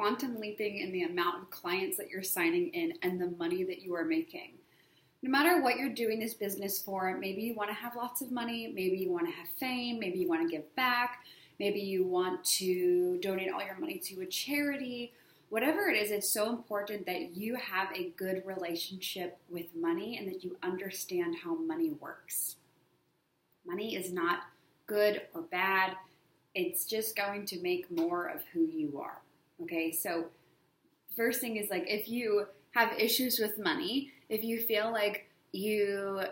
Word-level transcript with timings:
quantum 0.00 0.40
leaping 0.40 0.78
in 0.78 0.90
the 0.92 1.02
amount 1.02 1.42
of 1.42 1.50
clients 1.50 1.98
that 1.98 2.08
you're 2.08 2.22
signing 2.22 2.68
in 2.68 2.94
and 3.02 3.20
the 3.20 3.30
money 3.38 3.64
that 3.64 3.82
you 3.82 3.94
are 3.94 4.06
making. 4.06 4.52
No 5.22 5.30
matter 5.30 5.60
what 5.60 5.76
you're 5.76 5.92
doing 5.92 6.18
this 6.18 6.32
business 6.32 6.80
for, 6.80 7.14
maybe 7.20 7.42
you 7.42 7.54
want 7.54 7.68
to 7.68 7.74
have 7.74 7.96
lots 7.96 8.22
of 8.22 8.32
money, 8.32 8.72
maybe 8.74 8.96
you 8.96 9.12
want 9.12 9.26
to 9.26 9.32
have 9.34 9.46
fame, 9.58 9.98
maybe 9.98 10.18
you 10.18 10.26
want 10.26 10.40
to 10.40 10.50
give 10.50 10.74
back, 10.74 11.18
maybe 11.58 11.80
you 11.80 12.06
want 12.06 12.42
to 12.44 13.18
donate 13.20 13.52
all 13.52 13.62
your 13.62 13.78
money 13.78 13.98
to 13.98 14.22
a 14.22 14.26
charity. 14.26 15.12
Whatever 15.50 15.90
it 15.90 16.00
is, 16.00 16.10
it's 16.12 16.30
so 16.30 16.48
important 16.48 17.04
that 17.04 17.36
you 17.36 17.56
have 17.56 17.88
a 17.94 18.08
good 18.16 18.42
relationship 18.46 19.36
with 19.50 19.66
money 19.78 20.16
and 20.16 20.26
that 20.28 20.42
you 20.42 20.56
understand 20.62 21.36
how 21.44 21.54
money 21.54 21.90
works. 22.00 22.56
Money 23.66 23.96
is 23.96 24.14
not 24.14 24.44
good 24.86 25.20
or 25.34 25.42
bad, 25.42 25.92
it's 26.54 26.86
just 26.86 27.16
going 27.16 27.44
to 27.44 27.60
make 27.60 27.90
more 27.90 28.28
of 28.28 28.40
who 28.54 28.60
you 28.60 28.98
are. 28.98 29.20
Okay, 29.62 29.92
so 29.92 30.26
first 31.16 31.40
thing 31.40 31.56
is 31.56 31.70
like 31.70 31.84
if 31.86 32.08
you 32.08 32.46
have 32.72 32.92
issues 32.98 33.38
with 33.38 33.58
money, 33.58 34.12
if 34.28 34.44
you 34.44 34.60
feel 34.60 34.92
like 34.92 35.28
you 35.52 36.22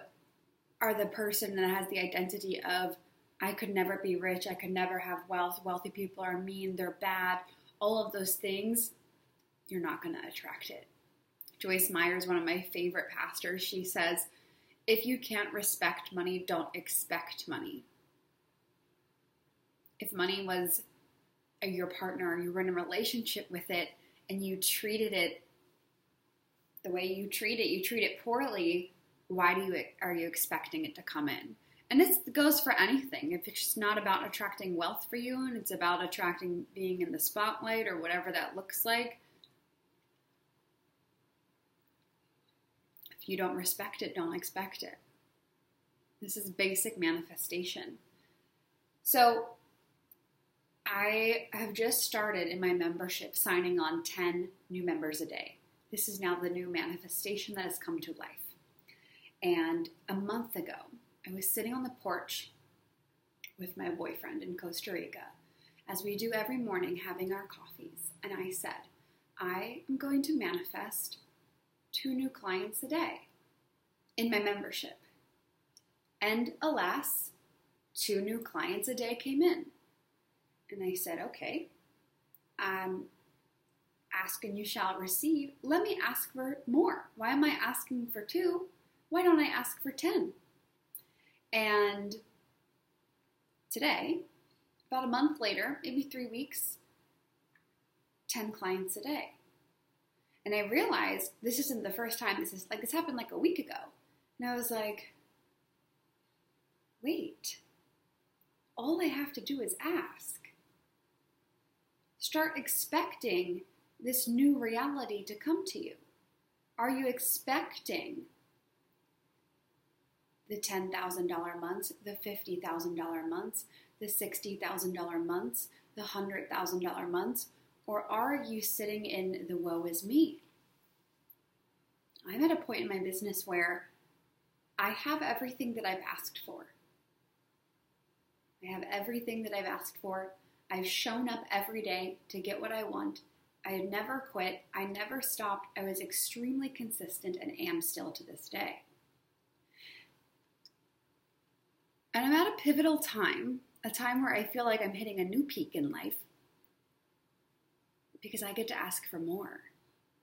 are 0.81 0.95
the 0.95 1.07
person 1.07 1.57
that 1.57 1.69
has 1.69 1.89
the 1.89 1.99
identity 1.99 2.63
of 2.63 2.97
I 3.41 3.53
could 3.53 3.75
never 3.75 4.01
be 4.03 4.17
rich, 4.17 4.47
I 4.49 4.55
could 4.55 4.71
never 4.71 4.99
have 4.99 5.19
wealth, 5.29 5.61
wealthy 5.65 5.91
people 5.91 6.25
are 6.25 6.39
mean, 6.39 6.75
they're 6.77 6.97
bad, 7.01 7.39
all 7.81 8.05
of 8.05 8.13
those 8.13 8.35
things, 8.35 8.93
you're 9.69 9.81
not 9.81 10.03
going 10.03 10.15
to 10.15 10.27
attract 10.27 10.71
it. 10.71 10.87
Joyce 11.59 11.91
Meyer 11.91 12.17
is 12.17 12.27
one 12.27 12.37
of 12.37 12.45
my 12.45 12.63
favorite 12.73 13.09
pastors. 13.11 13.63
She 13.63 13.85
says, 13.85 14.27
if 14.87 15.05
you 15.05 15.19
can't 15.19 15.53
respect 15.53 16.13
money, 16.13 16.45
don't 16.47 16.69
expect 16.75 17.47
money. 17.49 17.85
If 20.01 20.13
money 20.13 20.47
was 20.47 20.83
your 21.63 21.89
partner, 21.89 22.39
you 22.39 22.53
were 22.53 22.61
in 22.61 22.69
a 22.69 22.73
relationship 22.73 23.51
with 23.51 23.69
it, 23.71 23.89
and 24.31 24.45
you 24.45 24.57
treated 24.57 25.13
it 25.13 25.43
the 26.85 26.91
way 26.91 27.07
you 27.07 27.27
treat 27.27 27.61
it, 27.61 27.69
you 27.69 27.83
treat 27.83 28.03
it 28.03 28.23
poorly, 28.25 28.93
why 29.29 29.55
do 29.55 29.63
you 29.63 29.83
are 30.01 30.15
you 30.15 30.27
expecting 30.27 30.85
it 30.85 30.95
to 30.95 31.03
come 31.03 31.29
in? 31.29 31.55
And 31.91 32.01
this 32.01 32.19
goes 32.33 32.61
for 32.61 32.73
anything. 32.73 33.33
If 33.33 33.49
it's 33.49 33.77
not 33.77 33.99
about 33.99 34.27
attracting 34.27 34.77
wealth 34.77 35.07
for 35.09 35.17
you 35.17 35.47
and 35.47 35.57
it's 35.57 35.71
about 35.71 36.05
attracting 36.05 36.67
being 36.75 37.01
in 37.01 37.13
the 37.13 37.19
spotlight 37.19 37.87
or 37.87 37.99
whatever 37.99 38.31
that 38.33 38.57
looks 38.57 38.85
like, 38.85 39.19
if 43.19 43.29
you 43.29 43.37
don't 43.37 43.57
respect 43.57 44.03
it, 44.03 44.15
don't 44.15 44.35
expect 44.35 44.83
it. 44.83 44.99
This 46.21 46.37
is 46.37 46.51
basic 46.51 46.99
manifestation. 46.99 47.95
So, 49.03 49.47
I 50.91 51.49
have 51.53 51.75
just 51.75 52.03
started 52.03 52.49
in 52.49 52.61
my 52.61 52.73
membership 52.73 53.37
signing 53.37 53.79
on 53.79 54.03
10 54.03 54.49
new 54.71 54.83
members 54.83 55.21
a 55.21 55.27
day. 55.27 55.59
This 55.91 56.09
is 56.09 56.19
now 56.19 56.39
the 56.41 56.49
new 56.49 56.73
manifestation 56.73 57.55
that 57.55 57.65
has 57.65 57.79
come 57.79 58.01
to 58.01 58.15
life. 58.19 58.57
And 59.43 59.91
a 60.09 60.15
month 60.15 60.57
ago, 60.57 60.73
I 61.27 61.35
was 61.35 61.49
sitting 61.49 61.75
on 61.75 61.83
the 61.83 61.93
porch 62.03 62.53
with 63.59 63.77
my 63.77 63.91
boyfriend 63.91 64.43
in 64.43 64.57
Costa 64.57 64.93
Rica, 64.93 65.25
as 65.89 66.03
we 66.03 66.17
do 66.17 66.33
every 66.33 66.57
morning, 66.57 66.97
having 66.97 67.33
our 67.33 67.47
coffees. 67.47 68.13
And 68.23 68.33
I 68.33 68.51
said, 68.51 68.89
I 69.39 69.83
am 69.91 69.99
going 69.99 70.23
to 70.23 70.39
manifest 70.39 71.19
two 71.93 72.15
new 72.15 72.31
clients 72.31 72.83
a 72.83 72.89
day 72.89 73.29
in 74.17 74.31
my 74.31 74.39
membership. 74.39 74.99
And 76.23 76.53
alas, 76.63 77.31
two 77.95 78.23
new 78.23 78.39
clients 78.39 78.89
a 78.89 78.95
day 78.95 79.15
came 79.15 79.43
in. 79.43 79.67
And 80.73 80.83
I 80.83 80.95
said, 80.95 81.19
okay, 81.27 81.69
um, 82.59 83.05
ask 84.13 84.45
and 84.45 84.59
you 84.59 84.65
shall 84.65 84.99
receive. 84.99 85.53
Let 85.63 85.83
me 85.83 85.99
ask 86.07 86.33
for 86.33 86.59
more. 86.67 87.09
Why 87.17 87.31
am 87.31 87.45
I 87.45 87.57
asking 87.61 88.09
for 88.13 88.23
two? 88.23 88.67
Why 89.11 89.23
don't 89.23 89.41
I 89.41 89.49
ask 89.49 89.83
for 89.83 89.91
10? 89.91 90.33
And 91.53 92.17
today, 93.71 94.19
about 94.91 95.05
a 95.05 95.09
month 95.09 95.41
later, 95.41 95.79
maybe 95.83 96.03
three 96.03 96.27
weeks, 96.27 96.77
10 98.29 98.53
clients 98.53 98.97
a 98.97 99.03
day. 99.03 99.33
And 100.45 100.55
I 100.55 100.61
realized 100.61 101.33
this 101.43 101.59
isn't 101.59 101.83
the 101.83 101.91
first 101.91 102.19
time 102.19 102.37
this 102.39 102.53
is 102.53 102.67
like 102.71 102.81
this 102.81 102.93
happened 102.93 103.17
like 103.17 103.33
a 103.33 103.39
week 103.39 103.59
ago. 103.59 103.79
And 104.39 104.49
I 104.49 104.55
was 104.55 104.71
like, 104.71 105.13
wait, 107.03 107.59
all 108.77 109.01
I 109.03 109.07
have 109.07 109.33
to 109.35 109.41
do 109.41 109.61
is 109.61 109.75
ask. 109.81 110.48
Start 112.19 112.53
expecting 112.57 113.63
this 114.01 114.27
new 114.27 114.59
reality 114.59 115.25
to 115.25 115.35
come 115.35 115.65
to 115.67 115.79
you. 115.79 115.95
Are 116.77 116.91
you 116.91 117.07
expecting 117.07 118.23
the 120.49 120.57
$10,000 120.57 121.61
months, 121.61 121.93
the 122.05 122.17
$50,000 122.25 123.29
months, 123.29 123.65
the 124.01 124.07
$60,000 124.07 125.27
months, 125.27 125.69
the 125.97 126.03
$100,000 126.03 127.11
months? 127.11 127.47
Or 127.87 128.03
are 128.11 128.43
you 128.43 128.61
sitting 128.63 129.07
in 129.07 129.47
the 129.49 129.57
woe 129.57 129.85
is 129.85 130.05
me? 130.05 130.43
I'm 132.29 132.43
at 132.43 132.51
a 132.51 132.57
point 132.57 132.83
in 132.83 132.89
my 132.89 132.99
business 132.99 133.47
where 133.47 133.89
I 134.79 134.91
have 134.91 135.23
everything 135.23 135.75
that 135.75 135.87
I've 135.87 136.03
asked 136.11 136.41
for. 136.45 136.67
I 138.63 138.73
have 138.73 138.85
everything 138.91 139.45
that 139.45 139.57
I've 139.57 139.65
asked 139.65 139.97
for. 140.03 140.33
I've 140.71 140.87
shown 140.87 141.29
up 141.29 141.45
every 141.51 141.83
day 141.83 142.19
to 142.29 142.41
get 142.41 142.61
what 142.61 142.73
I 142.73 142.83
want. 142.83 143.21
I 143.65 143.79
never 143.79 144.25
quit. 144.33 144.63
I 144.75 144.85
never 144.85 145.21
stopped. 145.23 145.67
I 145.79 145.85
was 145.85 146.01
extremely 146.01 146.69
consistent 146.69 147.37
and 147.41 147.53
am 147.61 147.81
still 147.81 148.11
to 148.13 148.25
this 148.25 148.49
day. 148.49 148.83
And 152.15 152.25
I'm 152.25 152.33
at 152.33 152.53
a 152.53 152.63
pivotal 152.63 152.99
time, 152.99 153.61
a 153.85 153.91
time 153.91 154.23
where 154.23 154.35
I 154.35 154.43
feel 154.43 154.65
like 154.65 154.83
I'm 154.83 154.95
hitting 154.95 155.21
a 155.21 155.25
new 155.25 155.45
peak 155.45 155.75
in 155.75 155.91
life 155.91 156.17
because 158.23 158.43
I 158.43 158.53
get 158.53 158.69
to 158.69 158.79
ask 158.79 159.09
for 159.09 159.19
more. 159.19 159.61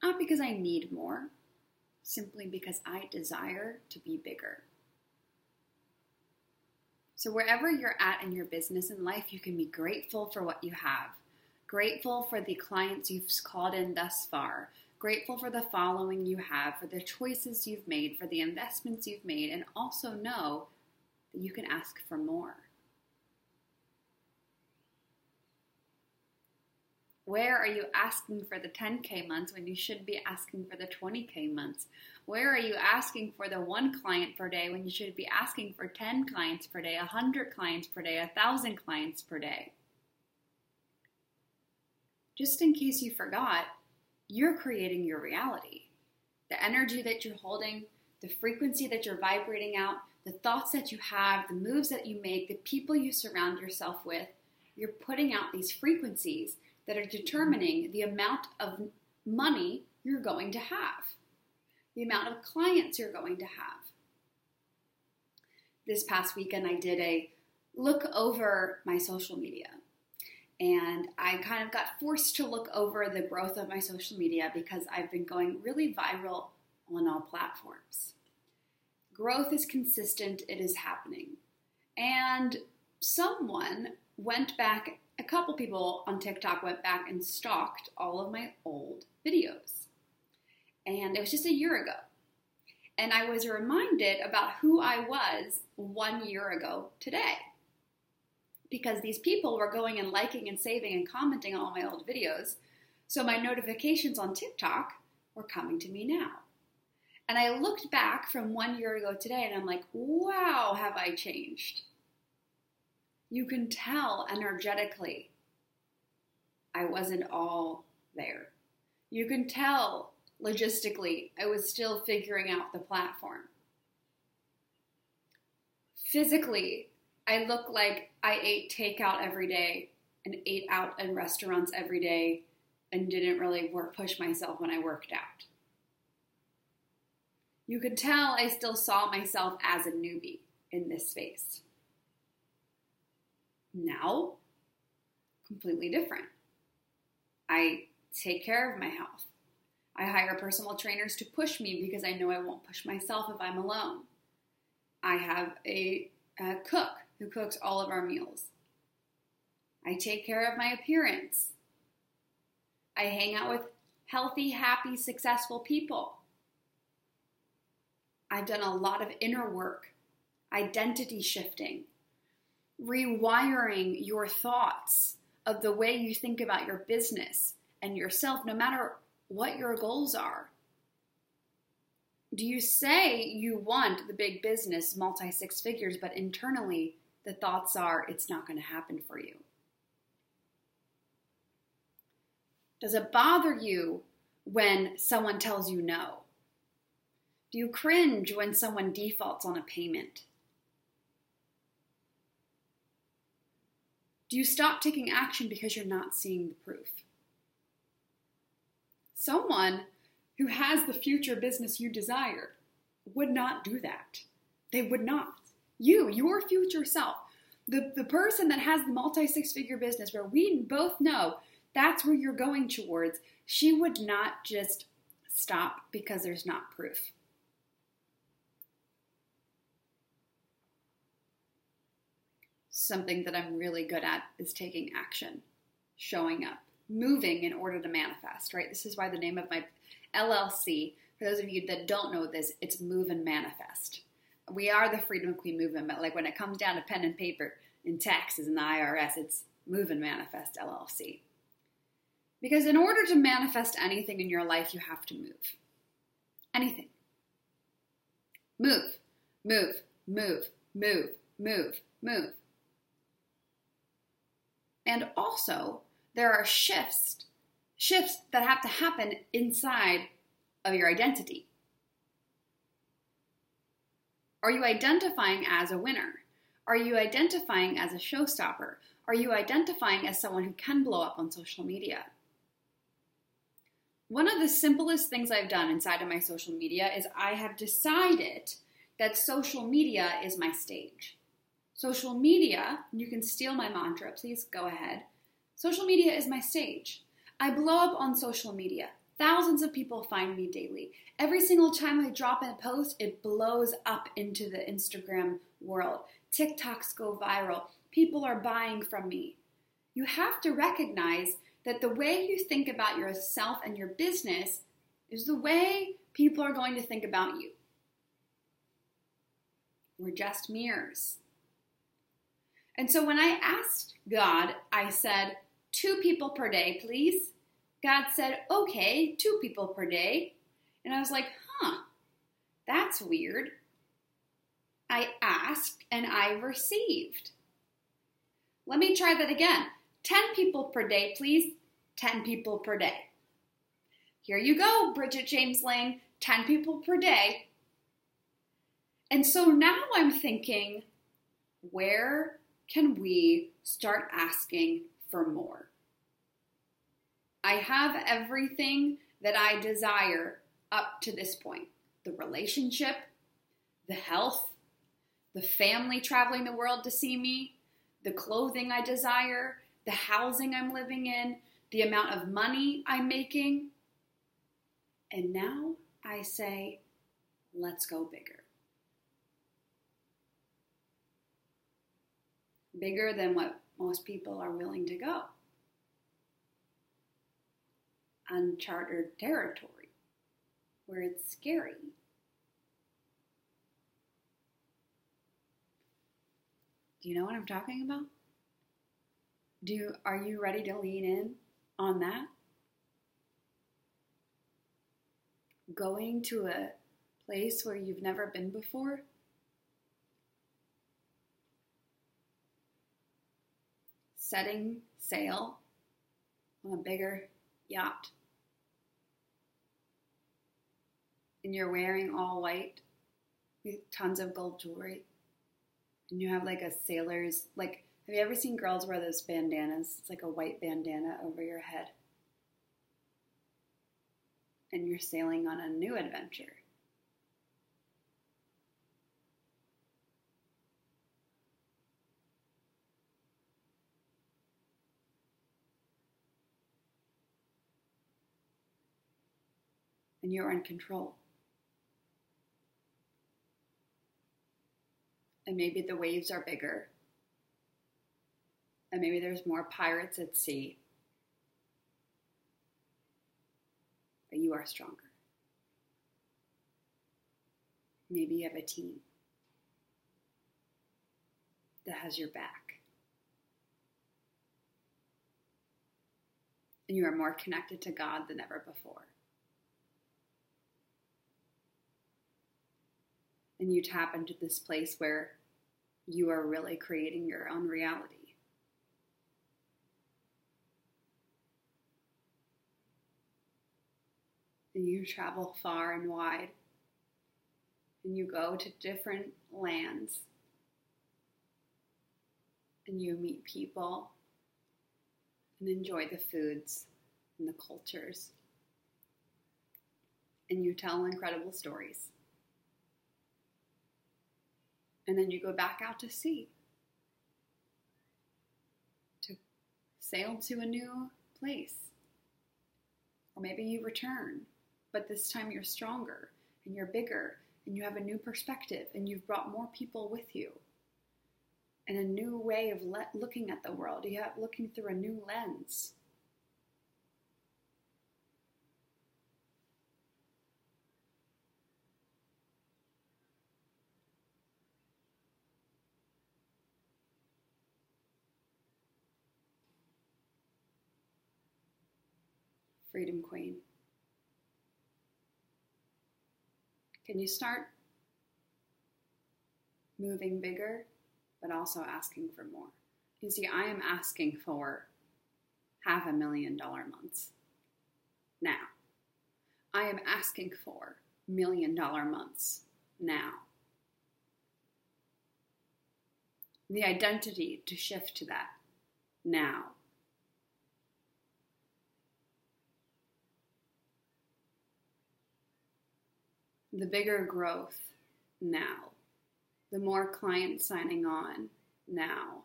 Not 0.04 0.20
because 0.20 0.40
I 0.40 0.52
need 0.52 0.92
more, 0.92 1.30
simply 2.04 2.46
because 2.46 2.82
I 2.86 3.08
desire 3.12 3.80
to 3.90 4.00
be 4.00 4.18
bigger. 4.18 4.64
So, 7.26 7.32
wherever 7.32 7.72
you're 7.72 7.96
at 8.00 8.22
in 8.22 8.34
your 8.34 8.46
business 8.46 8.92
and 8.92 9.04
life, 9.04 9.34
you 9.34 9.40
can 9.40 9.58
be 9.58 9.66
grateful 9.66 10.28
for 10.28 10.44
what 10.44 10.64
you 10.64 10.70
have, 10.74 11.10
grateful 11.66 12.28
for 12.30 12.40
the 12.40 12.54
clients 12.54 13.10
you've 13.10 13.26
called 13.44 13.74
in 13.74 13.96
thus 13.96 14.28
far, 14.30 14.70
grateful 15.00 15.36
for 15.36 15.50
the 15.50 15.64
following 15.72 16.24
you 16.24 16.38
have, 16.38 16.78
for 16.78 16.86
the 16.86 17.02
choices 17.02 17.66
you've 17.66 17.88
made, 17.88 18.18
for 18.20 18.28
the 18.28 18.42
investments 18.42 19.08
you've 19.08 19.26
made, 19.26 19.50
and 19.50 19.66
also 19.76 20.12
know 20.12 20.68
that 21.34 21.42
you 21.42 21.52
can 21.52 21.66
ask 21.66 21.96
for 22.08 22.16
more. 22.16 22.58
Where 27.24 27.58
are 27.58 27.66
you 27.66 27.86
asking 27.96 28.46
for 28.46 28.60
the 28.60 28.70
10K 28.70 29.28
months 29.28 29.52
when 29.52 29.66
you 29.66 29.76
should 29.76 30.06
be 30.06 30.22
asking 30.28 30.68
for 30.70 30.78
the 30.78 30.86
20K 30.86 31.52
months? 31.52 31.88
Where 32.26 32.52
are 32.52 32.60
you 32.60 32.76
asking 32.76 33.34
for 33.38 33.48
the 33.48 33.62
one 33.62 34.02
client 34.02 34.36
per 34.36 34.50
day 34.50 34.70
when 34.70 34.84
you 34.84 34.90
should 34.90 35.16
be 35.16 35.28
asking 35.28 35.76
for 35.76 35.88
10 35.88 36.26
clients 36.28 36.66
per 36.66 36.82
day, 36.82 36.98
100 36.98 37.54
clients 37.56 37.88
per 37.88 38.02
day, 38.02 38.18
1,000 38.18 38.76
clients 38.78 39.22
per 39.22 39.38
day? 39.38 39.74
Just 42.36 42.62
in 42.62 42.74
case 42.74 43.02
you 43.02 43.12
forgot, 43.12 43.66
you're 44.28 44.58
creating 44.58 45.04
your 45.04 45.22
reality. 45.22 45.84
The 46.50 46.62
energy 46.64 47.04
that 47.04 47.24
you're 47.24 47.38
holding, 47.42 47.86
the 48.22 48.28
frequency 48.28 48.88
that 48.88 49.06
you're 49.06 49.20
vibrating 49.20 49.76
out, 49.78 49.98
the 50.26 50.32
thoughts 50.32 50.72
that 50.72 50.92
you 50.92 50.98
have, 50.98 51.48
the 51.48 51.54
moves 51.54 51.90
that 51.90 52.08
you 52.08 52.20
make, 52.22 52.48
the 52.48 52.56
people 52.56 52.96
you 52.96 53.12
surround 53.12 53.60
yourself 53.60 53.98
with, 54.04 54.28
you're 54.76 54.90
putting 54.90 55.34
out 55.34 55.54
these 55.54 55.72
frequencies 55.72 56.58
that 56.88 56.98
are 56.98 57.06
determining 57.06 57.92
the 57.92 58.02
amount 58.02 58.48
of 58.60 58.90
money 59.26 59.84
you're 60.04 60.22
going 60.22 60.52
to 60.52 60.60
have, 60.60 61.04
the 61.96 62.04
amount 62.04 62.28
of 62.28 62.42
clients 62.42 63.00
you're 63.00 63.12
going 63.12 63.38
to 63.38 63.46
have. 63.46 63.84
This 65.88 66.04
past 66.04 66.36
weekend, 66.36 66.68
I 66.68 66.76
did 66.76 67.00
a 67.00 67.30
look 67.76 68.06
over 68.14 68.80
my 68.86 68.98
social 68.98 69.38
media. 69.38 69.68
And 70.60 71.10
I 71.18 71.38
kind 71.38 71.64
of 71.64 71.72
got 71.72 72.00
forced 72.00 72.36
to 72.38 72.48
look 72.48 72.70
over 72.74 73.10
the 73.10 73.22
growth 73.22 73.58
of 73.58 73.68
my 73.68 73.80
social 73.80 74.18
media 74.18 74.52
because 74.54 74.84
I've 74.92 75.12
been 75.12 75.26
going 75.26 75.58
really 75.62 75.94
viral 75.94 76.48
on 76.94 77.08
all 77.08 77.22
platforms. 77.22 78.14
Growth 79.14 79.52
is 79.52 79.66
consistent, 79.66 80.44
it 80.48 80.60
is 80.62 80.78
happening. 80.78 81.38
And 81.98 82.58
someone 83.02 83.90
went 84.18 84.58
back 84.58 85.00
a 85.18 85.24
couple 85.24 85.54
people 85.54 86.04
on 86.08 86.20
TikTok 86.20 86.64
went 86.64 86.84
back 86.84 87.10
and 87.10 87.24
stalked 87.24 87.90
all 87.98 88.20
of 88.20 88.32
my 88.32 88.52
old 88.66 89.06
videos. 89.26 89.85
And 90.86 91.16
it 91.16 91.20
was 91.20 91.32
just 91.32 91.46
a 91.46 91.54
year 91.54 91.82
ago. 91.82 91.94
And 92.98 93.12
I 93.12 93.30
was 93.30 93.48
reminded 93.48 94.22
about 94.22 94.54
who 94.62 94.82
I 94.82 95.00
was 95.00 95.62
one 95.76 96.26
year 96.28 96.52
ago 96.52 96.90
today. 97.00 97.38
Because 98.70 99.02
these 99.02 99.20
people 99.20 99.58
were 99.58 99.72
going 99.72 100.00
and 100.00 100.10
liking 100.10 100.48
and 100.48 100.60
saving 100.60 100.94
and 100.94 101.10
commenting 101.10 101.56
on 101.56 101.62
all 101.62 101.72
my 101.72 101.84
old 101.84 102.08
videos, 102.08 102.56
So 103.08 103.24
my 103.24 103.38
notifications 103.38 104.18
on 104.18 104.34
TikTok 104.34 104.94
were 105.36 105.44
coming 105.44 105.80
to 105.80 105.90
me 105.90 106.06
now. 106.06 106.32
And 107.28 107.38
I 107.38 107.58
looked 107.58 107.90
back 107.92 108.32
from 108.32 108.54
one 108.54 108.78
year 108.78 108.96
ago 108.98 109.14
today 109.14 109.48
and 109.50 109.60
I'm 109.60 109.66
like, 109.66 109.84
wow, 109.94 110.76
have 110.78 110.96
I 110.96 111.16
changed? 111.16 111.82
You 113.30 113.46
can 113.46 113.70
tell 113.70 114.28
energetically 114.32 115.30
I 116.74 116.86
wasn't 116.86 117.30
all 117.32 117.86
there. 118.16 118.50
You 119.10 119.28
can 119.28 119.48
tell 119.48 120.12
logistically 120.44 121.32
I 121.40 121.46
was 121.46 121.70
still 121.70 122.02
figuring 122.02 122.50
out 122.50 122.74
the 122.74 122.80
platform. 122.80 123.42
Physically, 126.12 126.90
I 127.28 127.46
look 127.46 127.70
like 127.70 128.12
I 128.24 128.40
ate 128.42 128.74
takeout 128.76 129.22
every 129.22 129.48
day 129.48 129.90
and 130.26 130.36
ate 130.46 130.66
out 130.70 131.00
in 131.00 131.16
restaurants 131.16 131.72
every 131.76 132.00
day 132.00 132.44
and 132.92 133.10
didn't 133.10 133.40
really 133.40 133.70
work, 133.74 133.96
push 133.96 134.20
myself 134.20 134.60
when 134.62 134.72
I 134.72 134.80
worked 134.80 135.12
out. 135.12 135.46
You 137.68 137.80
could 137.80 137.98
tell 137.98 138.36
I 138.38 138.48
still 138.48 138.76
saw 138.76 139.10
myself 139.10 139.56
as 139.64 139.88
a 139.88 139.92
newbie 139.92 140.40
in 140.72 140.88
this 140.88 141.10
space. 141.10 141.62
Now, 143.74 144.34
completely 145.48 145.90
different. 145.90 146.26
I 147.50 147.86
take 148.14 148.46
care 148.46 148.74
of 148.74 148.80
my 148.80 148.88
health. 148.88 149.26
I 149.98 150.06
hire 150.06 150.36
personal 150.36 150.76
trainers 150.76 151.16
to 151.18 151.26
push 151.26 151.60
me 151.60 151.82
because 151.82 152.04
I 152.04 152.12
know 152.14 152.32
I 152.32 152.40
won't 152.40 152.66
push 152.66 152.86
myself 152.86 153.28
if 153.34 153.40
I'm 153.40 153.58
alone. 153.58 154.02
I 155.02 155.16
have 155.16 155.54
a, 155.66 156.10
a 156.40 156.56
cook 156.70 156.92
who 157.20 157.28
cooks 157.28 157.58
all 157.62 157.80
of 157.80 157.90
our 157.90 158.06
meals. 158.06 158.46
I 159.86 159.94
take 159.94 160.26
care 160.26 160.52
of 160.52 160.58
my 160.58 160.72
appearance. 160.72 161.54
I 162.98 163.04
hang 163.04 163.36
out 163.36 163.50
with 163.50 163.62
healthy, 164.08 164.50
happy, 164.50 164.98
successful 164.98 165.60
people. 165.60 166.18
I've 168.30 168.48
done 168.48 168.62
a 168.62 168.76
lot 168.76 169.02
of 169.02 169.10
inner 169.22 169.50
work, 169.50 169.94
identity 170.52 171.22
shifting, 171.22 171.84
rewiring 172.84 174.06
your 174.06 174.28
thoughts 174.28 175.18
of 175.46 175.62
the 175.62 175.72
way 175.72 175.96
you 175.96 176.14
think 176.14 176.42
about 176.42 176.66
your 176.66 176.84
business 176.88 177.54
and 177.82 177.96
yourself, 177.96 178.44
no 178.46 178.54
matter 178.54 178.94
what 179.28 179.58
your 179.58 179.76
goals 179.76 180.16
are. 180.16 180.50
Do 182.34 182.46
you 182.46 182.60
say 182.60 183.24
you 183.24 183.58
want 183.58 184.08
the 184.08 184.14
big 184.14 184.42
business, 184.42 184.96
multi 184.96 185.32
six 185.32 185.62
figures, 185.62 185.98
but 185.98 186.16
internally 186.16 186.96
the 187.26 187.34
thoughts 187.34 187.76
are 187.76 188.06
it's 188.10 188.30
not 188.30 188.46
going 188.46 188.60
to 188.60 188.66
happen 188.66 189.00
for 189.08 189.20
you? 189.20 189.36
Does 192.82 192.94
it 192.94 193.12
bother 193.12 193.56
you 193.56 194.02
when 194.44 194.98
someone 194.98 195.40
tells 195.40 195.72
you 195.72 195.82
no? 195.82 196.20
Do 197.52 197.58
you 197.58 197.70
cringe 197.70 198.36
when 198.36 198.54
someone 198.54 198.92
defaults 198.92 199.46
on 199.46 199.58
a 199.58 199.62
payment? 199.62 200.24
Do 204.30 204.38
you 204.38 204.44
stop 204.44 204.82
taking 204.82 205.10
action 205.10 205.48
because 205.48 205.76
you're 205.76 205.86
not 205.86 206.14
seeing 206.14 206.50
the 206.50 206.56
proof? 206.66 207.05
Someone 209.26 209.82
who 210.38 210.46
has 210.46 210.86
the 210.86 210.94
future 210.94 211.36
business 211.36 211.80
you 211.80 211.90
desire 211.90 212.50
would 213.16 213.32
not 213.32 213.64
do 213.64 213.80
that. 213.80 214.20
They 214.72 214.84
would 214.84 215.04
not. 215.04 215.30
You, 215.80 216.10
your 216.10 216.42
future 216.42 216.86
self, 216.86 217.16
the, 217.68 217.92
the 217.96 218.04
person 218.04 218.48
that 218.50 218.60
has 218.60 218.86
the 218.86 218.94
multi 218.94 219.26
six 219.26 219.52
figure 219.52 219.78
business 219.78 220.14
where 220.14 220.26
we 220.26 220.62
both 220.70 221.02
know 221.02 221.38
that's 221.74 222.06
where 222.06 222.14
you're 222.14 222.34
going 222.34 222.68
towards, 222.68 223.18
she 223.48 223.74
would 223.74 224.00
not 224.00 224.44
just 224.46 224.86
stop 225.34 225.78
because 225.92 226.22
there's 226.22 226.46
not 226.46 226.70
proof. 226.70 227.12
Something 232.70 233.24
that 233.24 233.36
I'm 233.36 233.58
really 233.58 233.86
good 233.86 234.04
at 234.04 234.22
is 234.38 234.54
taking 234.54 234.92
action, 234.96 235.42
showing 235.98 236.46
up, 236.46 236.60
moving 236.90 237.44
in 237.44 237.54
order 237.54 237.82
to 237.82 237.88
manifest, 237.88 238.54
right? 238.54 238.70
This 238.70 238.86
is 238.86 238.98
why 238.98 239.10
the 239.10 239.18
name 239.18 239.38
of 239.38 239.50
my 239.50 239.66
LLC, 240.16 240.94
for 241.18 241.26
those 241.26 241.40
of 241.40 241.50
you 241.50 241.66
that 241.68 241.88
don't 241.88 242.14
know 242.14 242.26
this, 242.26 242.54
it's 242.62 242.80
Move 242.80 243.10
and 243.10 243.26
Manifest. 243.26 244.02
We 244.52 244.70
are 244.70 244.90
the 244.90 245.02
Freedom 245.02 245.34
Queen 245.34 245.58
movement, 245.58 245.88
but 245.88 246.02
like 246.02 246.16
when 246.16 246.26
it 246.26 246.38
comes 246.38 246.58
down 246.58 246.76
to 246.76 246.82
pen 246.84 247.04
and 247.04 247.18
paper 247.18 247.54
and 247.86 248.00
taxes 248.00 248.48
and 248.48 248.58
the 248.58 248.62
IRS, 248.62 249.18
it's 249.18 249.44
Move 249.68 249.90
and 249.90 250.00
Manifest 250.00 250.58
LLC. 250.62 251.20
Because 252.42 252.66
in 252.66 252.78
order 252.78 253.06
to 253.08 253.16
manifest 253.16 253.76
anything 253.82 254.22
in 254.22 254.30
your 254.30 254.46
life, 254.46 254.74
you 254.74 254.80
have 254.88 255.06
to 255.08 255.16
move. 255.16 255.56
Anything. 256.54 256.88
Move, 258.60 258.98
move, 259.44 259.76
move, 260.08 260.46
move, 260.76 261.10
move, 261.40 261.82
move. 262.02 262.34
And 264.86 265.08
also, 265.18 265.82
there 266.16 266.32
are 266.32 266.46
shifts, 266.46 267.26
shifts 267.78 268.20
that 268.32 268.44
have 268.44 268.62
to 268.62 268.68
happen 268.68 269.14
inside 269.34 270.08
of 270.64 270.74
your 270.74 270.90
identity. 270.90 271.48
Are 274.42 274.52
you 274.52 274.64
identifying 274.64 275.46
as 275.50 275.72
a 275.72 275.78
winner? 275.78 276.14
Are 276.68 276.78
you 276.78 276.98
identifying 276.98 277.78
as 277.78 277.94
a 277.94 277.98
showstopper? 277.98 278.76
Are 279.08 279.14
you 279.14 279.34
identifying 279.34 280.08
as 280.08 280.20
someone 280.20 280.44
who 280.44 280.54
can 280.54 280.84
blow 280.84 281.02
up 281.02 281.20
on 281.20 281.32
social 281.32 281.64
media? 281.64 282.06
One 284.08 284.28
of 284.28 284.40
the 284.40 284.48
simplest 284.48 285.10
things 285.10 285.32
I've 285.32 285.50
done 285.50 285.70
inside 285.70 286.02
of 286.02 286.08
my 286.08 286.20
social 286.20 286.54
media 286.54 286.92
is 286.96 287.08
I 287.18 287.32
have 287.32 287.58
decided 287.58 288.54
that 289.00 289.18
social 289.18 289.68
media 289.68 290.12
is 290.24 290.38
my 290.38 290.52
stage. 290.52 291.18
Social 291.74 292.14
media, 292.14 292.80
you 292.94 293.08
can 293.08 293.22
steal 293.22 293.54
my 293.54 293.68
mantra, 293.68 294.12
please 294.12 294.46
go 294.46 294.68
ahead. 294.68 295.04
Social 295.56 295.86
media 295.86 296.12
is 296.12 296.28
my 296.28 296.42
stage. 296.42 297.04
I 297.40 297.50
blow 297.50 297.78
up 297.78 298.00
on 298.00 298.16
social 298.16 298.54
media. 298.54 298.90
Thousands 299.18 299.62
of 299.62 299.72
people 299.72 300.04
find 300.04 300.36
me 300.36 300.48
daily. 300.48 300.92
Every 301.18 301.40
single 301.40 301.72
time 301.72 302.06
I 302.06 302.10
drop 302.10 302.44
a 302.44 302.58
post, 302.62 302.98
it 303.00 303.24
blows 303.24 303.74
up 303.86 304.10
into 304.18 304.50
the 304.50 304.58
Instagram 304.58 305.40
world. 305.62 306.02
TikToks 306.34 306.94
go 306.98 307.18
viral. 307.22 307.64
People 307.92 308.26
are 308.26 308.40
buying 308.42 308.82
from 308.82 309.08
me. 309.08 309.38
You 309.94 310.04
have 310.04 310.42
to 310.42 310.52
recognize 310.52 311.38
that 311.66 311.80
the 311.80 311.90
way 311.90 312.28
you 312.28 312.38
think 312.38 312.68
about 312.68 312.98
yourself 312.98 313.60
and 313.66 313.78
your 313.78 313.88
business 313.88 314.60
is 315.10 315.26
the 315.26 315.38
way 315.38 315.96
people 316.14 316.44
are 316.44 316.54
going 316.54 316.76
to 316.76 316.82
think 316.82 317.06
about 317.06 317.40
you. 317.40 317.52
We're 319.98 320.14
just 320.14 320.50
mirrors. 320.50 321.20
And 322.78 322.90
so 322.90 323.06
when 323.06 323.20
I 323.20 323.40
asked 323.42 323.94
God, 324.10 324.56
I 324.72 324.90
said, 324.90 325.38
two 325.72 325.98
people 326.02 326.30
per 326.30 326.50
day, 326.50 326.80
please. 326.86 327.32
God 327.84 328.06
said, 328.16 328.40
okay, 328.50 329.16
two 329.16 329.40
people 329.42 329.68
per 329.68 329.86
day. 329.86 330.34
And 330.84 330.94
I 330.94 331.00
was 331.00 331.12
like, 331.12 331.26
huh, 331.60 331.82
that's 332.68 333.02
weird. 333.02 333.50
I 334.90 335.10
asked 335.22 335.84
and 335.92 336.06
I 336.06 336.34
received. 336.34 337.32
Let 338.68 338.80
me 338.80 338.96
try 338.96 339.16
that 339.16 339.30
again. 339.30 339.68
10 340.04 340.36
people 340.36 340.66
per 340.66 340.88
day, 340.88 341.14
please. 341.18 341.54
10 341.98 342.24
people 342.24 342.60
per 342.60 342.78
day. 342.78 343.06
Here 344.22 344.38
you 344.38 344.58
go, 344.58 344.92
Bridget 344.94 345.28
James 345.28 345.64
Lang, 345.64 346.02
10 346.20 346.46
people 346.46 346.78
per 346.78 346.98
day. 346.98 347.48
And 349.12 349.26
so 349.26 349.46
now 349.46 349.78
I'm 349.96 350.12
thinking, 350.12 350.84
where 351.72 352.38
can 352.68 352.96
we 352.96 353.52
start 353.64 354.10
asking 354.12 354.82
for 355.10 355.28
more. 355.28 355.68
I 357.44 357.54
have 357.54 358.04
everything 358.08 358.98
that 359.22 359.38
I 359.38 359.60
desire 359.60 360.40
up 360.72 361.02
to 361.02 361.12
this 361.12 361.36
point 361.36 361.68
the 362.04 362.12
relationship, 362.14 362.96
the 363.88 363.96
health, 363.96 364.52
the 365.34 365.42
family 365.42 366.00
traveling 366.00 366.44
the 366.44 366.56
world 366.56 366.84
to 366.84 366.92
see 366.92 367.18
me, 367.18 367.56
the 368.04 368.12
clothing 368.12 368.72
I 368.72 368.82
desire, 368.82 369.58
the 369.86 369.92
housing 369.92 370.54
I'm 370.54 370.72
living 370.72 371.08
in, 371.08 371.38
the 371.72 371.82
amount 371.82 372.16
of 372.16 372.30
money 372.30 372.84
I'm 372.86 373.08
making. 373.08 373.70
And 375.12 375.34
now 375.34 375.74
I 376.04 376.22
say, 376.22 376.80
let's 377.54 377.86
go 377.86 378.06
bigger. 378.06 378.45
bigger 382.80 383.14
than 383.14 383.34
what 383.36 383.60
most 383.80 384.06
people 384.06 384.40
are 384.40 384.52
willing 384.52 384.86
to 384.88 384.96
go. 384.96 385.22
Uncharted 388.30 389.18
territory 389.20 389.90
where 390.86 391.02
it's 391.02 391.32
scary. 391.32 391.74
Do 397.02 397.10
you 397.10 397.16
know 397.16 397.26
what 397.26 397.36
I'm 397.36 397.46
talking 397.46 397.84
about? 397.84 398.02
Do 399.64 399.94
are 400.06 400.18
you 400.18 400.42
ready 400.42 400.64
to 400.64 400.80
lean 400.80 401.06
in 401.06 401.32
on 401.78 402.00
that? 402.00 402.26
Going 405.74 406.22
to 406.24 406.48
a 406.48 406.70
place 407.26 407.66
where 407.66 407.76
you've 407.76 408.02
never 408.02 408.28
been 408.28 408.50
before? 408.50 409.02
Setting 414.36 414.82
sail 414.98 415.60
on 416.66 416.74
a 416.74 416.84
bigger 416.84 417.30
yacht. 417.70 418.10
And 421.46 421.56
you're 421.56 421.72
wearing 421.72 422.14
all 422.14 422.42
white 422.42 422.82
with 423.64 423.90
tons 423.92 424.20
of 424.20 424.34
gold 424.34 424.60
jewelry. 424.60 425.04
And 426.12 426.22
you 426.22 426.28
have 426.28 426.44
like 426.44 426.62
a 426.62 426.72
sailor's, 426.86 427.48
like, 427.56 427.86
have 428.08 428.16
you 428.16 428.22
ever 428.22 428.36
seen 428.36 428.58
girls 428.58 428.86
wear 428.86 429.00
those 429.00 429.22
bandanas? 429.22 429.96
It's 430.00 430.10
like 430.10 430.24
a 430.24 430.28
white 430.28 430.60
bandana 430.60 431.16
over 431.24 431.42
your 431.42 431.62
head. 431.62 431.88
And 434.74 434.86
you're 434.86 435.00
sailing 435.00 435.48
on 435.48 435.62
a 435.62 435.70
new 435.70 435.96
adventure. 435.96 436.52
And 450.26 450.34
you're 450.34 450.52
in 450.52 450.62
control. 450.62 451.14
And 455.46 455.56
maybe 455.56 455.86
the 455.88 455.96
waves 455.96 456.32
are 456.32 456.44
bigger. 456.48 456.88
And 458.92 459.02
maybe 459.02 459.20
there's 459.20 459.46
more 459.46 459.66
pirates 459.66 460.18
at 460.18 460.36
sea. 460.36 460.80
But 464.32 464.40
you 464.40 464.56
are 464.56 464.66
stronger. 464.66 464.96
Maybe 468.10 468.34
you 468.34 468.50
have 468.50 468.58
a 468.58 468.66
team 468.66 468.94
that 471.86 471.98
has 471.98 472.18
your 472.18 472.30
back. 472.30 472.80
And 476.90 476.98
you 476.98 477.06
are 477.06 477.16
more 477.16 477.34
connected 477.34 477.80
to 477.84 477.92
God 477.92 478.24
than 478.28 478.40
ever 478.42 478.64
before. 478.66 479.06
And 483.60 483.74
you 483.74 483.82
tap 483.82 484.16
into 484.16 484.34
this 484.42 484.60
place 484.60 484.96
where 484.98 485.32
you 486.08 486.30
are 486.30 486.46
really 486.46 486.76
creating 486.76 487.28
your 487.28 487.50
own 487.50 487.68
reality. 487.68 488.16
And 494.76 494.88
you 494.88 495.06
travel 495.06 495.56
far 495.64 495.94
and 495.94 496.10
wide, 496.10 496.50
and 498.04 498.18
you 498.18 498.26
go 498.26 498.58
to 498.58 498.70
different 498.82 499.28
lands, 499.54 500.20
and 502.88 503.02
you 503.02 503.16
meet 503.16 503.46
people 503.46 504.12
and 505.62 505.70
enjoy 505.70 506.08
the 506.08 506.18
foods 506.18 506.88
and 507.40 507.48
the 507.48 507.54
cultures, 507.54 508.32
and 510.50 510.64
you 510.64 510.74
tell 510.74 511.06
incredible 511.06 511.54
stories 511.54 512.10
and 515.08 515.18
then 515.18 515.32
you 515.32 515.42
go 515.42 515.54
back 515.54 515.82
out 515.86 516.00
to 516.00 516.10
sea 516.10 516.48
to 519.22 519.36
sail 520.00 520.38
to 520.42 520.60
a 520.60 520.66
new 520.66 521.10
place. 521.40 521.76
Or 523.36 523.44
maybe 523.44 523.64
you 523.64 523.84
return, 523.84 524.42
but 524.94 525.08
this 525.08 525.32
time 525.32 525.52
you're 525.52 525.64
stronger 525.64 526.30
and 526.66 526.76
you're 526.76 526.86
bigger 526.86 527.38
and 527.66 527.76
you 527.76 527.84
have 527.84 527.98
a 527.98 528.02
new 528.02 528.18
perspective 528.18 528.88
and 528.96 529.10
you've 529.10 529.28
brought 529.28 529.52
more 529.52 529.68
people 529.74 530.10
with 530.10 530.36
you 530.36 530.52
and 531.88 531.98
a 531.98 532.04
new 532.04 532.38
way 532.38 532.72
of 532.72 532.82
le- 532.82 533.08
looking 533.14 533.50
at 533.50 533.62
the 533.64 533.72
world. 533.72 534.06
You 534.06 534.22
have 534.22 534.32
looking 534.38 534.70
through 534.70 534.88
a 534.88 534.94
new 534.94 535.22
lens. 535.28 535.94
Freedom 552.96 553.22
Queen. 553.22 553.56
Can 557.06 557.20
you 557.20 557.28
start 557.28 557.68
moving 560.00 560.40
bigger, 560.40 560.86
but 561.42 561.52
also 561.52 561.82
asking 561.82 562.30
for 562.34 562.46
more? 562.46 562.68
You 563.20 563.30
see, 563.30 563.50
I 563.54 563.64
am 563.64 563.82
asking 563.82 564.38
for 564.46 564.88
half 565.86 566.08
a 566.08 566.14
million 566.14 566.56
dollar 566.56 566.86
months 566.90 567.32
now. 568.42 568.64
I 569.74 569.90
am 569.90 570.00
asking 570.08 570.52
for 570.64 570.96
million 571.28 571.76
dollar 571.76 572.06
months 572.06 572.62
now. 572.98 573.32
The 576.70 576.86
identity 576.86 577.62
to 577.66 577.76
shift 577.76 578.16
to 578.16 578.26
that 578.28 578.52
now. 579.26 579.75
The 586.78 586.86
bigger 586.86 587.24
growth 587.24 587.80
now, 588.42 588.92
the 589.72 589.80
more 589.80 590.12
clients 590.12 590.68
signing 590.68 591.06
on 591.06 591.48
now, 591.88 592.44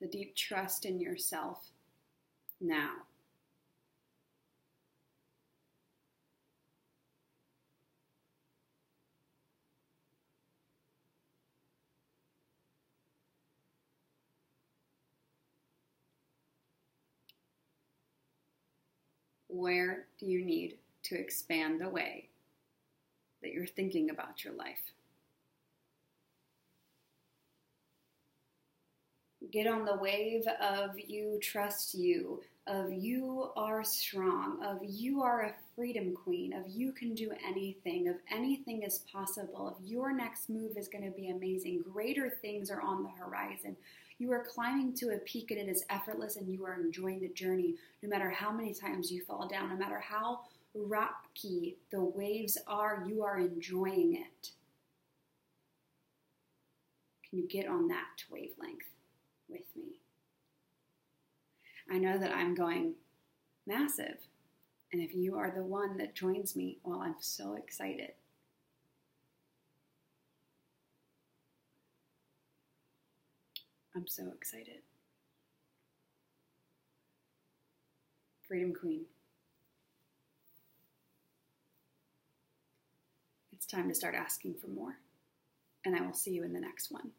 the 0.00 0.08
deep 0.08 0.34
trust 0.34 0.84
in 0.84 0.98
yourself 0.98 1.64
now. 2.60 2.90
Where 19.46 20.06
do 20.18 20.26
you 20.26 20.44
need 20.44 20.78
to 21.04 21.16
expand 21.16 21.80
the 21.80 21.88
way 21.88 22.29
that 23.42 23.52
you're 23.52 23.66
thinking 23.66 24.10
about 24.10 24.44
your 24.44 24.54
life. 24.54 24.92
Get 29.50 29.66
on 29.66 29.84
the 29.84 29.96
wave 29.96 30.44
of 30.60 30.98
you 30.98 31.38
trust 31.42 31.94
you, 31.94 32.42
of 32.66 32.92
you 32.92 33.50
are 33.56 33.82
strong, 33.82 34.62
of 34.62 34.78
you 34.82 35.22
are 35.22 35.42
a 35.42 35.54
freedom 35.74 36.14
queen, 36.14 36.52
of 36.52 36.68
you 36.68 36.92
can 36.92 37.14
do 37.14 37.32
anything, 37.44 38.06
of 38.06 38.16
anything 38.30 38.82
is 38.82 38.98
possible, 39.10 39.66
of 39.66 39.84
your 39.84 40.12
next 40.12 40.50
move 40.50 40.76
is 40.76 40.88
going 40.88 41.04
to 41.04 41.10
be 41.10 41.30
amazing. 41.30 41.82
Greater 41.92 42.28
things 42.28 42.70
are 42.70 42.82
on 42.82 43.02
the 43.02 43.08
horizon. 43.08 43.76
You 44.18 44.30
are 44.32 44.44
climbing 44.44 44.94
to 44.96 45.14
a 45.14 45.18
peak 45.18 45.50
and 45.50 45.58
it 45.58 45.68
is 45.68 45.84
effortless 45.88 46.36
and 46.36 46.46
you 46.46 46.66
are 46.66 46.78
enjoying 46.78 47.20
the 47.20 47.28
journey 47.28 47.76
no 48.02 48.08
matter 48.10 48.28
how 48.28 48.52
many 48.52 48.74
times 48.74 49.10
you 49.10 49.22
fall 49.22 49.48
down, 49.48 49.70
no 49.70 49.76
matter 49.76 49.98
how 49.98 50.40
rocky 50.74 51.78
the 51.90 52.02
waves 52.02 52.58
are, 52.66 53.04
you 53.06 53.22
are 53.22 53.38
enjoying 53.38 54.14
it. 54.14 54.50
Can 57.28 57.38
you 57.38 57.48
get 57.48 57.68
on 57.68 57.88
that 57.88 58.24
wavelength 58.30 58.88
with 59.48 59.64
me? 59.76 60.00
I 61.90 61.98
know 61.98 62.18
that 62.18 62.32
I'm 62.32 62.54
going 62.54 62.94
massive. 63.66 64.18
And 64.92 65.00
if 65.00 65.14
you 65.14 65.36
are 65.36 65.52
the 65.54 65.62
one 65.62 65.96
that 65.98 66.14
joins 66.14 66.56
me, 66.56 66.78
well, 66.82 67.00
I'm 67.00 67.14
so 67.20 67.54
excited. 67.54 68.12
I'm 73.94 74.06
so 74.06 74.32
excited. 74.34 74.82
Freedom 78.48 78.72
Queen. 78.74 79.04
Time 83.70 83.88
to 83.88 83.94
start 83.94 84.14
asking 84.14 84.54
for 84.54 84.68
more. 84.68 84.98
And 85.84 85.96
I 85.96 86.02
will 86.02 86.12
see 86.12 86.32
you 86.32 86.44
in 86.44 86.52
the 86.52 86.60
next 86.60 86.90
one. 86.90 87.12